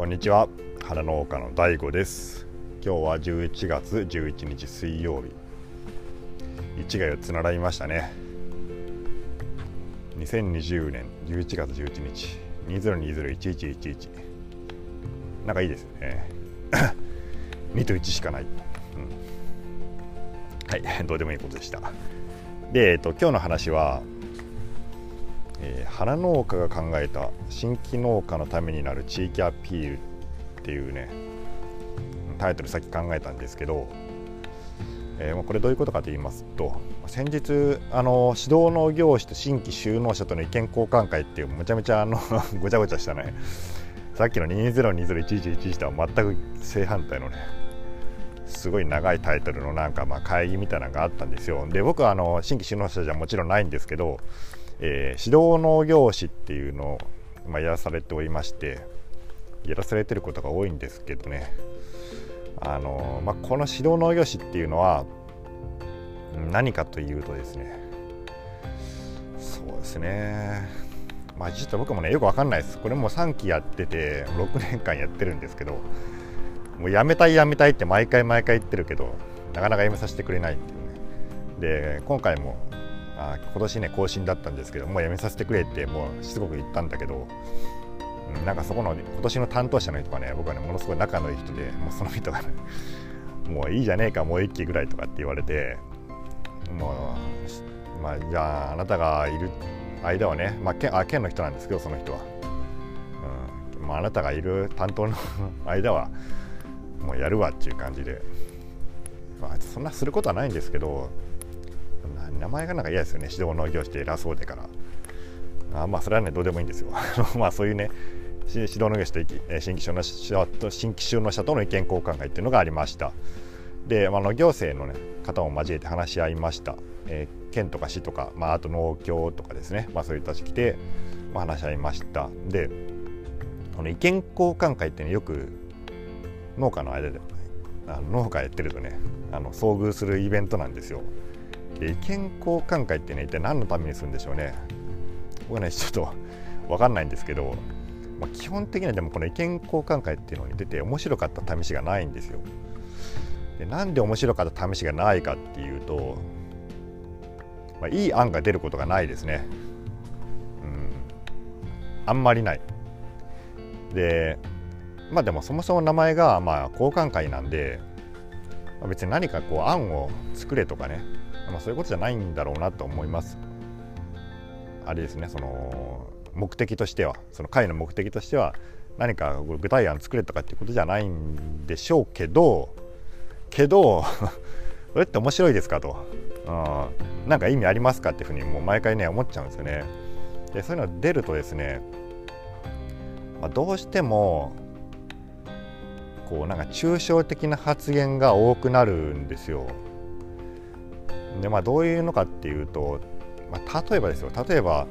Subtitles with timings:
[0.00, 0.48] こんにちは。
[0.82, 2.46] 花農家の DAIGO です。
[2.82, 5.30] 今日は11月11日水曜日。
[6.80, 8.10] 1が4つ並びましたね。
[10.16, 12.38] 2020年11月11日。
[12.68, 14.08] 20201111
[15.44, 16.30] なんかいいですよね。
[17.76, 18.48] 2と1しかない、うん、
[20.66, 21.06] はい。
[21.06, 21.92] どうでもいいことでした。
[22.72, 24.00] で、えっと、今日の話は
[25.62, 31.10] えー、花農家が考えた新規農家のためになる地域アピールっていうね
[32.38, 33.86] タイトルさっき考えたんですけど、
[35.18, 42.18] えー、これどういうことかと言いますと先日あの指導農業士と新規就農者との意見交換会っていうむちゃむちゃあの
[42.60, 43.34] ごちゃごちゃしたね。
[44.20, 47.36] さっきの20201111とは全く正反対のね
[48.44, 54.18] すごい長いタイトルのなんかまあ会議みたいなのがあったんですよで僕はあの新規就農者じゃもちろんないんですけど
[54.80, 56.98] えー、指導農業士っていうのを、
[57.46, 58.80] まあ、やらされておりまして
[59.64, 61.52] やらされてることが多いんですけどね。
[62.60, 65.04] あの、まあ、この指導農業士っていうのは
[66.50, 67.78] 何かというとですね。
[69.38, 70.68] そうですね。
[71.38, 72.78] まあちょっと僕もねよくわかんないです。
[72.78, 75.78] これもう3期やってて6年間やってるんですけど
[76.78, 79.14] もうやめたいやめたいって毎回毎回言ってるけど
[79.54, 81.96] なかなかやめさせてくれないっていうね。
[81.96, 82.56] で今回も
[83.20, 87.28] あ今年ね更新だったんですけどもうやめさせてくれってもうしつこく言ったんだけど、
[88.34, 92.48] うん、なんかそこの今年の担当者の人がね僕はねものすごい仲のいい人でもうその人が、ね、
[93.46, 95.76] もういいじゃねえかもう一期ぐらいとかって言われて
[96.72, 97.14] も
[97.98, 99.50] うまあじゃああなたがいる
[100.02, 102.20] 間はね、まあ、県あ県の人なんですけどその人は、
[103.78, 105.14] うんまあ、あなたがいる担当の
[105.66, 106.08] 間は
[107.04, 108.22] もうやるわっていう感じで、
[109.42, 111.10] まあ、そんなすることはないんですけど
[112.40, 113.28] 名前がなんか嫌ですよね。
[113.30, 114.68] 指導農業して偉そうでから。
[115.82, 116.90] あまあそれはねどうでもいいんですよ。
[117.38, 117.90] まあそういうね
[118.48, 119.24] 指導農業して
[119.60, 123.12] 新規就農者と新規就農者との意見交換会っていうのがありました。
[123.86, 130.76] で、まあ、の行政の、ね、方も交えて話し合いました、えー、県とか市とか、まあ、あと農協とかですね、まあ、そういう人たち来て、
[131.32, 132.30] まあ、話し合いました。
[132.48, 132.70] で
[133.76, 135.48] この意見交換会ってねよく
[136.58, 137.20] 農家の間で
[137.86, 138.98] あの農家やってるとね
[139.32, 141.02] あの遭遇するイベントなんですよ。
[141.78, 144.54] で意見交換会ってね一体何のためにするんでしょうね。
[145.48, 146.12] 僕はねちょっと
[146.68, 147.54] 分かんないんですけど、
[148.20, 152.40] まあ、基本的にはでもこの意見交換会っていうのに出て面白かった試しがないんですよ。
[153.58, 156.16] でなんで面白かった試しがないかっていうと、
[157.80, 159.44] まあ、いい案が出ることがないですね。
[160.62, 160.90] うん。
[162.06, 162.60] あんまりない。
[163.94, 164.38] で
[165.10, 167.80] まあでもそもそも名前がまあ交換会なんで
[168.88, 171.02] 別に何かこう案を作れとかね
[171.50, 173.38] まあ、そういうことじゃないんだろうなと思います。
[174.86, 178.54] あれですねその目的としてはその会の目的としては
[178.98, 182.74] 何か具体案作れとかっていうことじゃないんでしょうけど
[183.50, 184.04] けど
[184.92, 186.04] それって面白いですかと、
[186.46, 189.84] うん、なんか意味ありますかっていうふうにもう毎回ね思っちゃうんですよね。
[190.52, 191.80] でそういうの出るとですね、
[193.40, 194.52] まあ、どうしても
[196.28, 199.66] こうなんか抽象的な発言が多くなるんですよ。
[201.40, 203.00] でまあどういうのかっていうと、
[203.50, 204.86] まあ、例えばですよ例えば、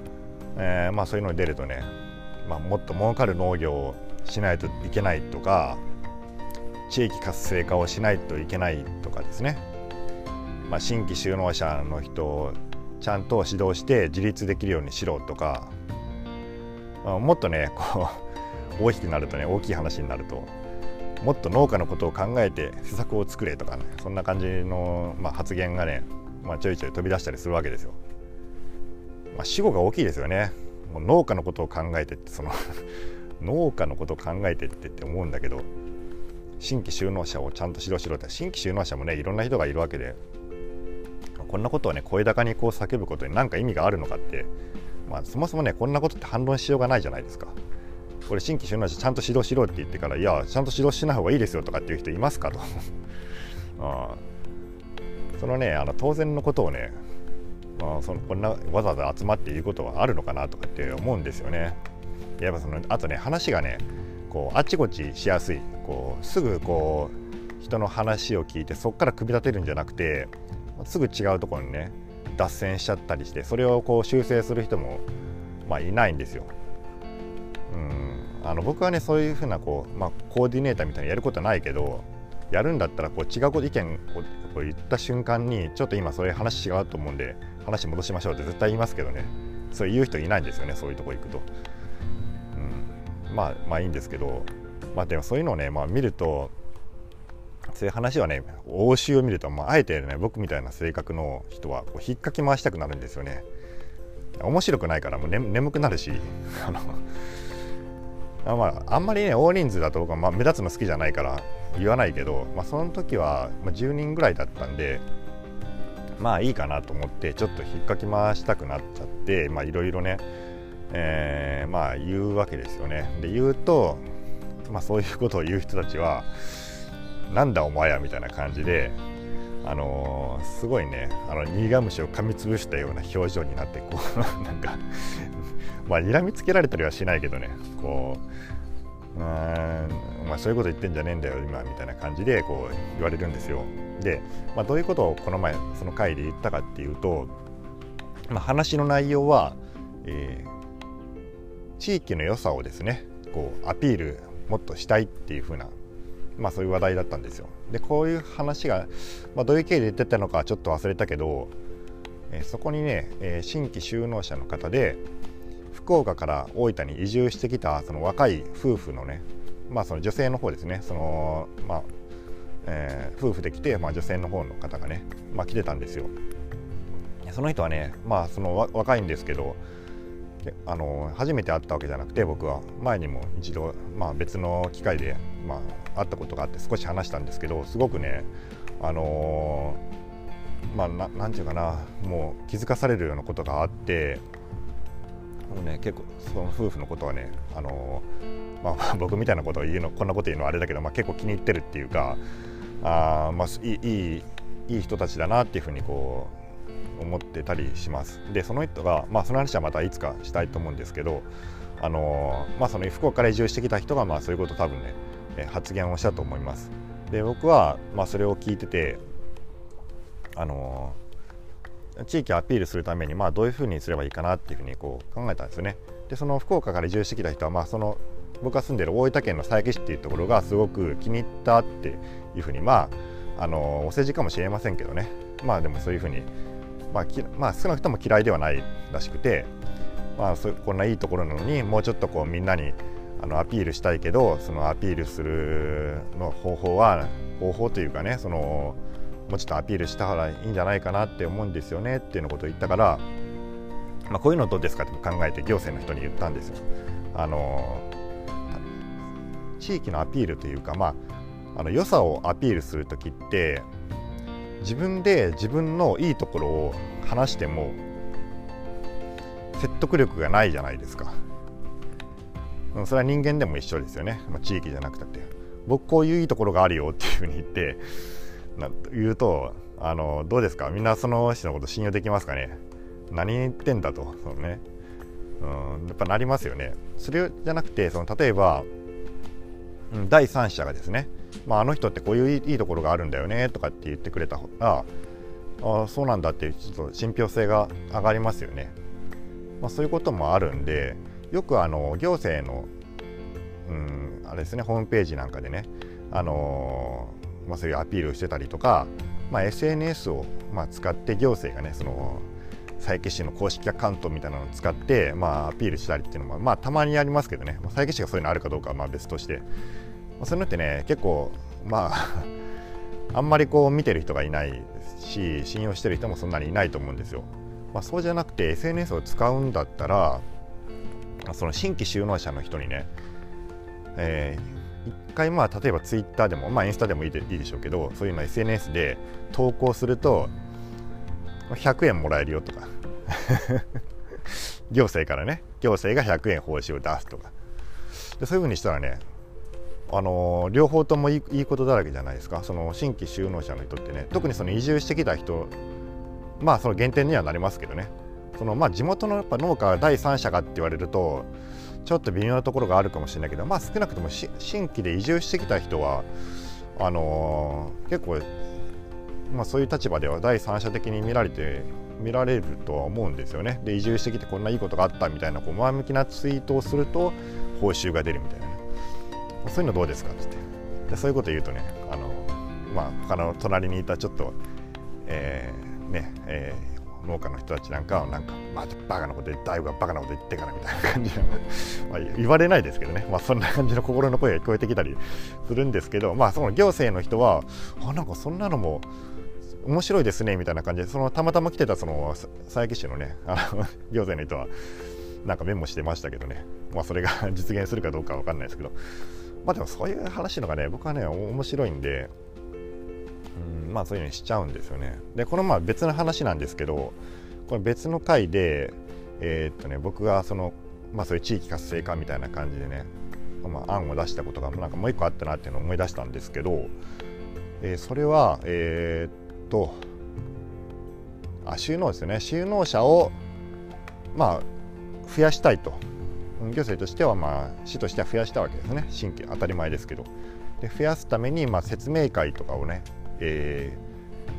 [0.58, 1.84] えー、まあそういうのに出るとね、
[2.48, 3.96] まあ、もっと儲かる農業を
[4.26, 5.78] しないといけないとか
[6.90, 9.58] 地域活性化をしないといけないとかですね、
[10.70, 12.54] まあ、新規就農者の人を
[13.00, 15.70] ちゃんと指導して自立できるようにしろとか、
[17.06, 18.10] まあ、もっとねこ
[18.82, 20.46] う大きくなるとね大きい話になると
[21.24, 26.04] もっと農家のことを考えて施策を作れとかねそんな感じの、まあ、発言がね
[26.44, 27.94] まあ、ちょいちょい飛び出したりするわけですよ。
[29.36, 30.52] まあ、死後が大きいですよね。
[30.94, 32.52] もう農家のことを考えてってその
[33.42, 35.62] 農家のことを考えてってって思うんだけど
[36.60, 40.16] 新規就農者をちゃんと指導しろって新規就農者もねいろんな人がいるわけで
[41.48, 44.46] こんなことをね声高にこう叫ぶことに何か意味があるのかって、
[45.10, 47.48] まあ、そもそもねこんなことって反論しようがないじゃないですか。
[48.28, 52.60] これ新規就農者ちゃんと指導しろって言ってからいやちゃんと指導しない方がいいですよとかっていう人いますかと
[53.80, 54.16] あ
[55.40, 56.92] そのねあの当然のことをね、
[57.80, 61.76] まあ、そのこんなわざわざ集まって言うことはあるのかなとかって思うんですよね。
[62.40, 63.78] やっぱそのあとね話がね
[64.30, 70.28] こうあちこちしやすいこうすぐこう人の話を聞いてそこから組み立てるんじゃなくて
[70.86, 71.92] すぐ違うところにね
[72.38, 75.00] 脱線しちゃったりしてそれをこう修正する人も、
[75.68, 76.46] まあ、いないんですよ。
[77.74, 82.02] うんあの僕はねそういうふうなこう、まあ、コーディネーターみたいにやることはないけど
[82.52, 84.00] やるんだったらこう違う意見
[84.56, 87.36] を言った瞬間にちょっと今それ話違うと思うんで
[87.66, 89.26] 話戻しましょうって絶対言いますけどね。
[89.72, 91.42] そう言う人いないんですよねそういうとこ行くと、
[93.28, 94.44] うん、まあまあいいんですけど。
[94.96, 96.52] まあでもそういうのをね、まあ、見ると
[97.74, 103.44] そういう話はね欧州を見ると、まあ、あえてね僕みたいな性格の人はこう引っかき回したくなるんですよね。
[104.42, 106.12] 面白くないからもう、ね、眠くなるし
[106.66, 106.80] あの
[108.50, 111.44] あまあ、あんまりね大人数だと僕はまあ目立つの好きじゃないから
[111.78, 115.00] 言わないけど、まあ、その時は10人ぐらいだったんで
[116.20, 120.18] まあいいかなと思ってちょっと引っかき回したくなっちゃっていろいろね、
[120.94, 123.08] えー、まあ言うわけですよね。
[123.22, 123.98] で言うと、
[124.72, 126.24] まあ、そういうことを言う人たちは
[127.32, 128.92] なんだお前やみたいな感じで、
[129.66, 134.78] あのー、すごいねあの苦虫を噛みつぶしたような表情になってこう なんか
[135.88, 137.50] まあ睨みつけられたりはしないけどね
[137.82, 138.30] こう
[139.18, 139.90] うん
[140.28, 143.64] まあ、そういうこと言ってんじゃねえんだよ今みたいな感じでこう言われるんですよ。
[144.02, 144.22] で、
[144.56, 147.28] まあ、どういうことをこの前その回で言ったかっていうと、
[148.30, 149.56] まあ、話の内容は、
[150.06, 155.68] えー、地域の良さをですねこうアピールもっとしたいっていう風な
[156.38, 157.48] まあそういう話題だったんですよ。
[157.72, 158.88] でこういう話が、
[159.36, 161.50] まあ、どういう経緯で言ってたのかちょっと忘れたけど、
[162.32, 164.98] えー、そこにね、えー、新規就農者の方で
[165.74, 169.22] 福岡から大分に移住してきたその若い夫婦のね
[169.70, 171.84] まあその女性の方ですねそのまあ、
[172.68, 176.06] えー、夫婦で来て、まあ、女性の方の方がね、まあ、来てたんですよ。
[177.32, 179.56] その人はねまあその若いんですけど
[180.66, 185.16] あの初めて会ったわけじゃなくて僕は前にも一度、まあ、別の機会で、
[185.48, 185.62] ま
[185.96, 188.24] あ、会ったことがあって少し話したんですけどすごくね
[188.82, 194.20] あのー、まあななんていうかなもう気づかされるようなことがあって
[195.54, 202.18] もうね結構その夫婦のことはねあのー、まあ、 僕みたいなことを言うのこんなこと言うのはあれだけど、まあ、結構気に入ってるっていうか
[202.84, 204.24] あ、まあ、いい
[204.68, 206.28] いい人たちだなっていうふうにこ
[207.00, 208.22] う思ってたりします。
[208.34, 211.24] でその人が、まあ、その話はまたいつかしたいと思うんですけど、
[211.82, 214.94] あのまあ、その福岡から移住してきた人が、まあ、そういうこと多分ね
[215.46, 216.72] 発言をしたと思います。
[217.12, 219.00] で僕は、まあ、それを聞いてて、
[220.36, 220.94] あの
[222.08, 225.76] 地域をアピールするために、まあ、どういうふうにすればいいかなっていうふうにこう考えたんですよね。
[226.08, 227.98] でその福岡から移住してきた人は、まあ、その
[228.42, 231.90] 僕が住んでる大分県の佐伯市っていうところがすごく気に入ったって
[232.36, 232.90] いうふうにま
[233.38, 235.10] ああのお世辞かもしれませんけどね
[235.44, 236.24] まあでもそういうふうに
[236.94, 239.46] まあき、まあ、少なくとも嫌いではないらしくて、
[240.18, 242.74] まあ、そこんないいところなのにもうちょっとこうみんなに
[243.22, 247.08] あのアピールしたいけどそのアピールするの方法は
[247.40, 248.76] 方法というかねその
[249.30, 253.00] もうちょっとアピールした方がいいんじゃないかなって思うんですよねっていうのことを言ったから、
[254.10, 254.84] まあ、こういうのどうですか？
[254.84, 256.56] って考えて行政の人に言ったんですよ。
[257.14, 257.82] あの
[259.60, 260.96] 地域のアピールというか、ま
[261.56, 263.62] あ、あの良さをアピールする時って
[264.62, 267.74] 自分で自分のいいところを話しても
[269.56, 271.14] 説得力がないじゃないですか。
[272.86, 275.20] それは人間でも一緒ですよね、まあ、地域じゃなくたって。
[275.68, 277.78] 僕こういういいところがあるよっていうふうに言って
[278.92, 280.70] 言うとあのどうですか？
[280.70, 282.58] みんなその人のこと信用できますかね？
[283.12, 284.60] 何言ってんだとそのね、
[285.42, 285.46] う
[285.84, 286.74] ん、やっぱなりますよね。
[286.98, 288.64] それじゃなくてその例えば、
[289.94, 291.08] うん、第三者がですね
[291.46, 294.84] まあ、あの人ってこういういいところがあるんだよねとかって言ってくれたら
[295.62, 298.72] あそうなんだっていうちょっと信憑性が上がりますよね。
[299.62, 300.96] まあ、そういうこともあるんで
[301.32, 302.66] よくあの行政の、
[303.70, 305.66] うん、あれですねホームページなんかでね、
[306.12, 307.14] あの
[307.48, 308.88] まあ、そういうアピールをしてたりとか、
[309.32, 312.22] まあ、SNS をまあ使って行政がねその
[312.78, 319.44] 佐伯市の公式アカウントみたいなのを使って、まあ、アピールしたりっていうのも、まあ、たまにありますけどね、まあ、佐伯市がそういうのあるかどうかはまあ別としてま
[320.24, 321.32] あそういうのってね結構
[321.66, 322.24] まあ
[323.14, 324.62] あんまりこう見てる人がいない
[325.00, 327.24] し信用してる人もそんなにいないと思うんですよ。
[327.74, 330.22] まあ、そうじゃなくて SNS を使うんだったら
[331.34, 332.88] その新規就農者の人にね、
[333.98, 338.98] えー、一回まあ例えばツイッターでも、まあ、インスタでもいいでいいでしょうけどそういうの SNS で
[339.32, 340.30] 投稿すると
[341.50, 342.68] 100円もらえるよとか。
[344.72, 345.42] 行政からね。
[345.62, 347.32] 行政が100円報酬を出すとか。
[348.20, 349.00] でそういうふうにしたらね
[349.92, 352.44] あの両方ともいいいいことだらけじゃないですか。
[352.44, 355.48] その新規就農者の人ってね特にその移住してきた人
[356.40, 357.88] まあその減点にはなりますけどね。
[358.40, 361.26] そのまあ地元のやっぱ農家が第三者かって言われると
[361.84, 364.32] ちょっと微妙なところがあるかもしれないけどまあ少なくとも新
[364.68, 366.04] 規で移住してきた人は
[366.80, 368.20] あのー、結構、
[369.36, 371.64] まあ、そういう立場では第三者的に見られて
[372.00, 373.60] 見られるとは思うんですよね。
[373.66, 377.12] で移住してきてこんないいことがあったみたいなこう前向きなツイートをすると
[377.60, 378.54] 報酬が出るみたいなね。
[379.48, 380.38] そういうのどうですか?」っつって
[380.92, 382.10] でそういうこと言うとねあの、
[382.74, 384.32] まあ、他の隣にいたちょっと、
[385.08, 386.79] えー、ねえー、
[387.10, 391.24] 農家の人たちなんかはなんか、まあ、バカなこと言って大悟がバカなこと言ってからみたいな感じの。
[391.92, 394.96] ま言われないですけどね、まあ、そんな感じの心の声が聞こえてきたり
[395.48, 397.44] するんですけど、まあ、その行政の人は
[397.82, 398.82] あなんかそんなのも
[399.66, 404.48] 面白いですねみたいな感じでそのたまたま来てたその佐伯市のねあの 行政の人は
[405.26, 408.72] なんかメモしてましたけどね、まあ、それが実現するかどうかは分かんないですけど、
[409.46, 412.10] まあ、でもそういう話のがね僕はね面白いんで、
[413.70, 415.00] まあそういうのにしちゃうんですよね。
[415.16, 416.94] でこのまあ別の話なんですけど
[417.48, 418.74] これ別の回で
[419.22, 420.54] えー、っとね僕がその
[420.94, 422.86] まあそういう地域活性化みたいな感じでね、
[423.44, 426.68] まあ、案を出したことがなんかもう一個あったなっていうのを思い出したんですけど、
[427.62, 429.74] えー、それはえー、っと
[431.46, 432.20] あ収納ですよね。
[432.20, 433.12] 収納者を
[434.16, 435.74] まあ増やしたいと。
[436.42, 438.86] 行政としてはまあ市としては増やしたわけですね。
[438.90, 440.06] 新規当たり前ですけど。
[440.62, 442.84] で増やすためにまあ説明会とかをね、
[443.20, 443.78] え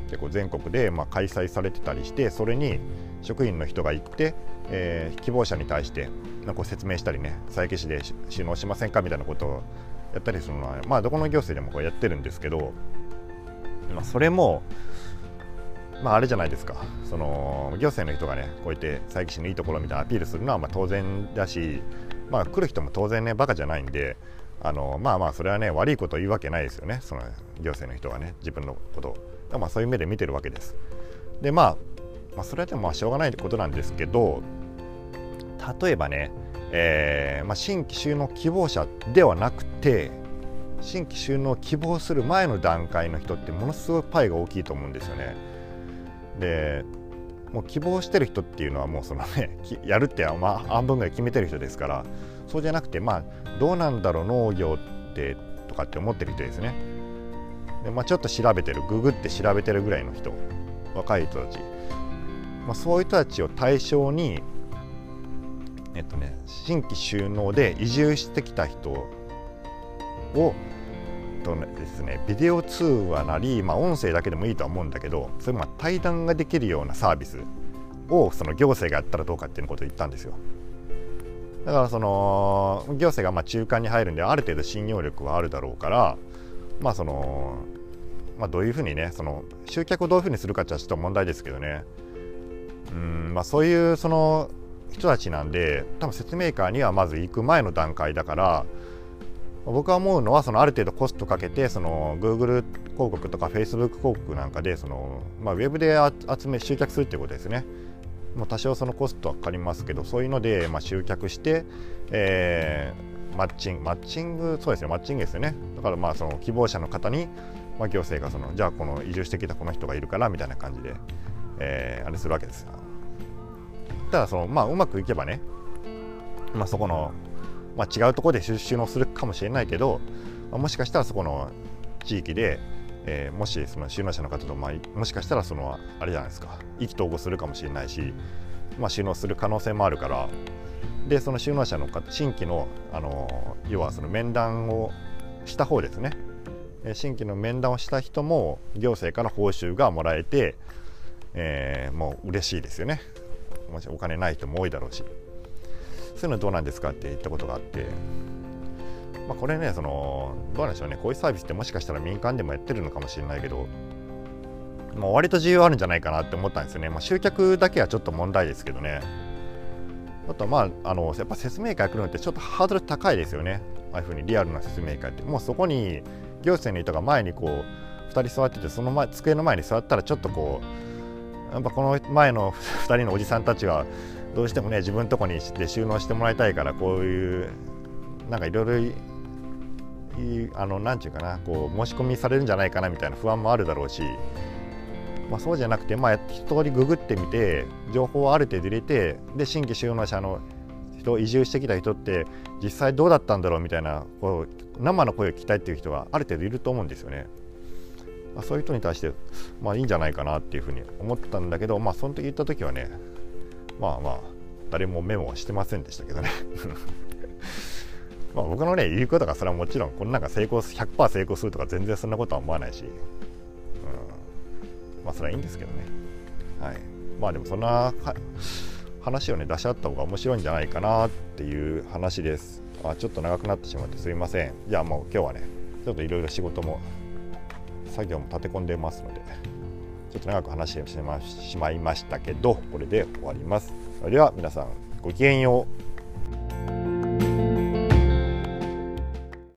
[0.07, 2.81] ー、結構全国でまあ開催されてたりしてそれに
[3.23, 4.35] 職員の人が行って、
[4.71, 6.09] えー、希望者に対して
[6.45, 9.63] なんか説明したりね佐伯市で収納しませんかみたいなことを
[10.15, 12.73] やったりするのはまあどこの行政でもこうやってるんですけど、
[13.95, 14.63] まあ、それも
[16.03, 16.77] まあ、あれじゃないですか。
[17.05, 21.83] その行政の人がねこうやって佐伯市のいいところみたいなアピールするのはまあ当然だし、
[22.31, 24.17] まあ、来る人も当然ねバカじゃないんで
[24.63, 27.01] あのまあまあそれはね悪いこと言うわけないですよね。
[27.03, 27.23] その
[27.61, 29.59] 行政の人がね自分のことを。
[29.59, 30.77] まあそういう目で見てるわけです。
[31.41, 31.77] でまあ、
[32.37, 34.43] まあ、それはでもまあしょうがないことなんですけど
[35.81, 36.31] 例えばね、
[36.71, 40.11] えーまあ、新規収納希望者ではなくて
[40.81, 45.37] 新規収納希望する前の段階の人ってものすごいパイが大きいと思うんですよね。
[46.39, 46.85] で
[47.53, 52.05] もう希望してる人っていうのはもうそのね やるってま半分ぐらい決めてる人ですから
[52.51, 54.79] そうじゃなくてまあどうなんだろう農業
[55.11, 55.37] って
[55.69, 56.75] とかって思ってる人ですね。
[57.85, 60.33] で、まあ、ちょっと調べてるググって調べてるぐらいの人
[60.95, 61.59] 若い人たち、
[62.67, 64.43] まあ、そういう人たちを対象に
[65.95, 69.07] えっとね新規収納で移住してきた人を
[71.43, 77.39] とですねビデオ通話なり、まあ、音声だけでもいいとは思うんだけどそれまあ対談ができるようなサービス
[78.09, 80.35] をその行政がやったらどうかっていうことを言ったんですよ。
[81.65, 86.17] だからその行政がまあ中間に入るんである程度信用力はあるだろうから
[86.81, 87.59] まあその
[88.39, 91.85] まあどういうふうにねその集客をどういうふうにするかってちょっと問題ですけどね
[92.93, 94.51] うんまあそういうその
[94.91, 98.67] 人たちなんで多分説明会にはまず行く前の段階だから
[99.67, 105.99] 僕は思うのはそのある程度コストかけてその Google 広告とか Facebook 広告なんかでその、まあ、ウェブで
[106.39, 107.65] 集め集客するっていうことですね。
[108.37, 111.65] もう多少そのコストはかかりますけどそういうのでまあ集客して、
[112.11, 115.55] えー、マッチングマッチングそうですねマッチングですよね。
[115.77, 117.27] だからまあその希望者の方に、
[117.79, 120.95] まあ、行政がそのじゃあこの移住してきたこの人がいるからみたいな感じで、
[121.59, 122.67] えー、あれするわけです
[124.11, 125.41] ただそのまあうまくいけばね、
[126.55, 127.13] まあ、そこの
[127.77, 130.01] まあ、違うところで収納するかもしれないけど、
[130.51, 131.51] まあ、もしかしたらそこの
[132.05, 132.59] 地域で、
[133.07, 136.59] えー、もしその収納者の方と、まあ、もしかしたらそのあれじゃないですか。
[136.79, 138.13] 意気投合するかもしれないし、
[138.79, 140.29] まあ、収納する可能性もあるから。
[141.09, 144.91] でその収納者の方新規のあの要はその面談を
[145.45, 146.13] した方ですね。
[146.95, 150.57] 新規の面談をした人も行政から報酬がもらえて、
[151.35, 153.01] えー、もう嬉しいですよね。
[153.71, 155.05] もしお金ない人も多いだろうし。
[156.17, 157.87] そういうのどうなんですかって言ったことがあって、
[159.29, 160.97] まあ、これねそのどうなんでしょうね。
[160.97, 163.67] こういうサービスってもしかしたら民間でもやってるのかもしれないけど、
[164.97, 169.01] まあ、割と需要あるんじゃないかなって思ったんですよね、まあ、集客だけはちょっと問題ですけどね。
[170.29, 173.63] あとまああのやっぱ説明会来るのってちょっとハードル高いですよね。
[173.93, 175.23] ああいうふうにリアルな説明会って。
[175.23, 176.03] もうそこに
[176.43, 180.61] 行政の人が前にこう2人座っててその前机の前に座ったらちょっとこ
[181.51, 182.53] うやっぱこの前の
[182.87, 183.87] 2人のおじさんたちは
[184.35, 187.51] どうしてもね自分のとこにで収納してもらいたいからこういう
[188.31, 188.93] なんかいろいろ
[190.55, 194.03] あのなんていうかなこう申し込みされるんじゃないかなみたいな不安もあるだろうし、
[195.31, 200.41] まあ、そうじゃなくて、まあ、一通りググってみて情報をある程度入れてで新規収納者の
[200.99, 202.27] 人移住してきた人って
[202.63, 207.27] 実際どうだったんだろうみたいなこう生の声を聞きたいっていう人はある程度いると思うんですよね。
[208.35, 209.13] まあ、そういう人に対して、
[209.61, 212.89] まあ、いいんじゃないかなっていうふうに思ったんだけど、まあ、その時言った時はね
[213.81, 214.21] まあまあ
[214.71, 216.31] 誰もメモはしてませんでしたけどね
[218.35, 222.91] まあ僕のね言うことがそれはもちろんこんなんか成功100%成功するとか全然そんなことは思わないし、うん、
[225.05, 225.85] まあそれはいいんですけどね。
[226.61, 226.77] はい。
[227.21, 227.93] まあでもそんな
[229.03, 232.63] 話をね出し合った方が面白いんじゃないかなっていう話です。
[232.83, 234.53] あちょっと長くなってしまってすいません。
[234.69, 235.43] じゃあもう今日はね
[235.85, 236.81] ちょっといろいろ仕事も
[237.91, 239.21] 作業も立て込んでますので
[240.13, 243.73] ちょっと長く話してしまいましたけどこれで終わります。
[244.01, 244.69] それでは皆さん
[245.03, 245.90] ごきげんよう。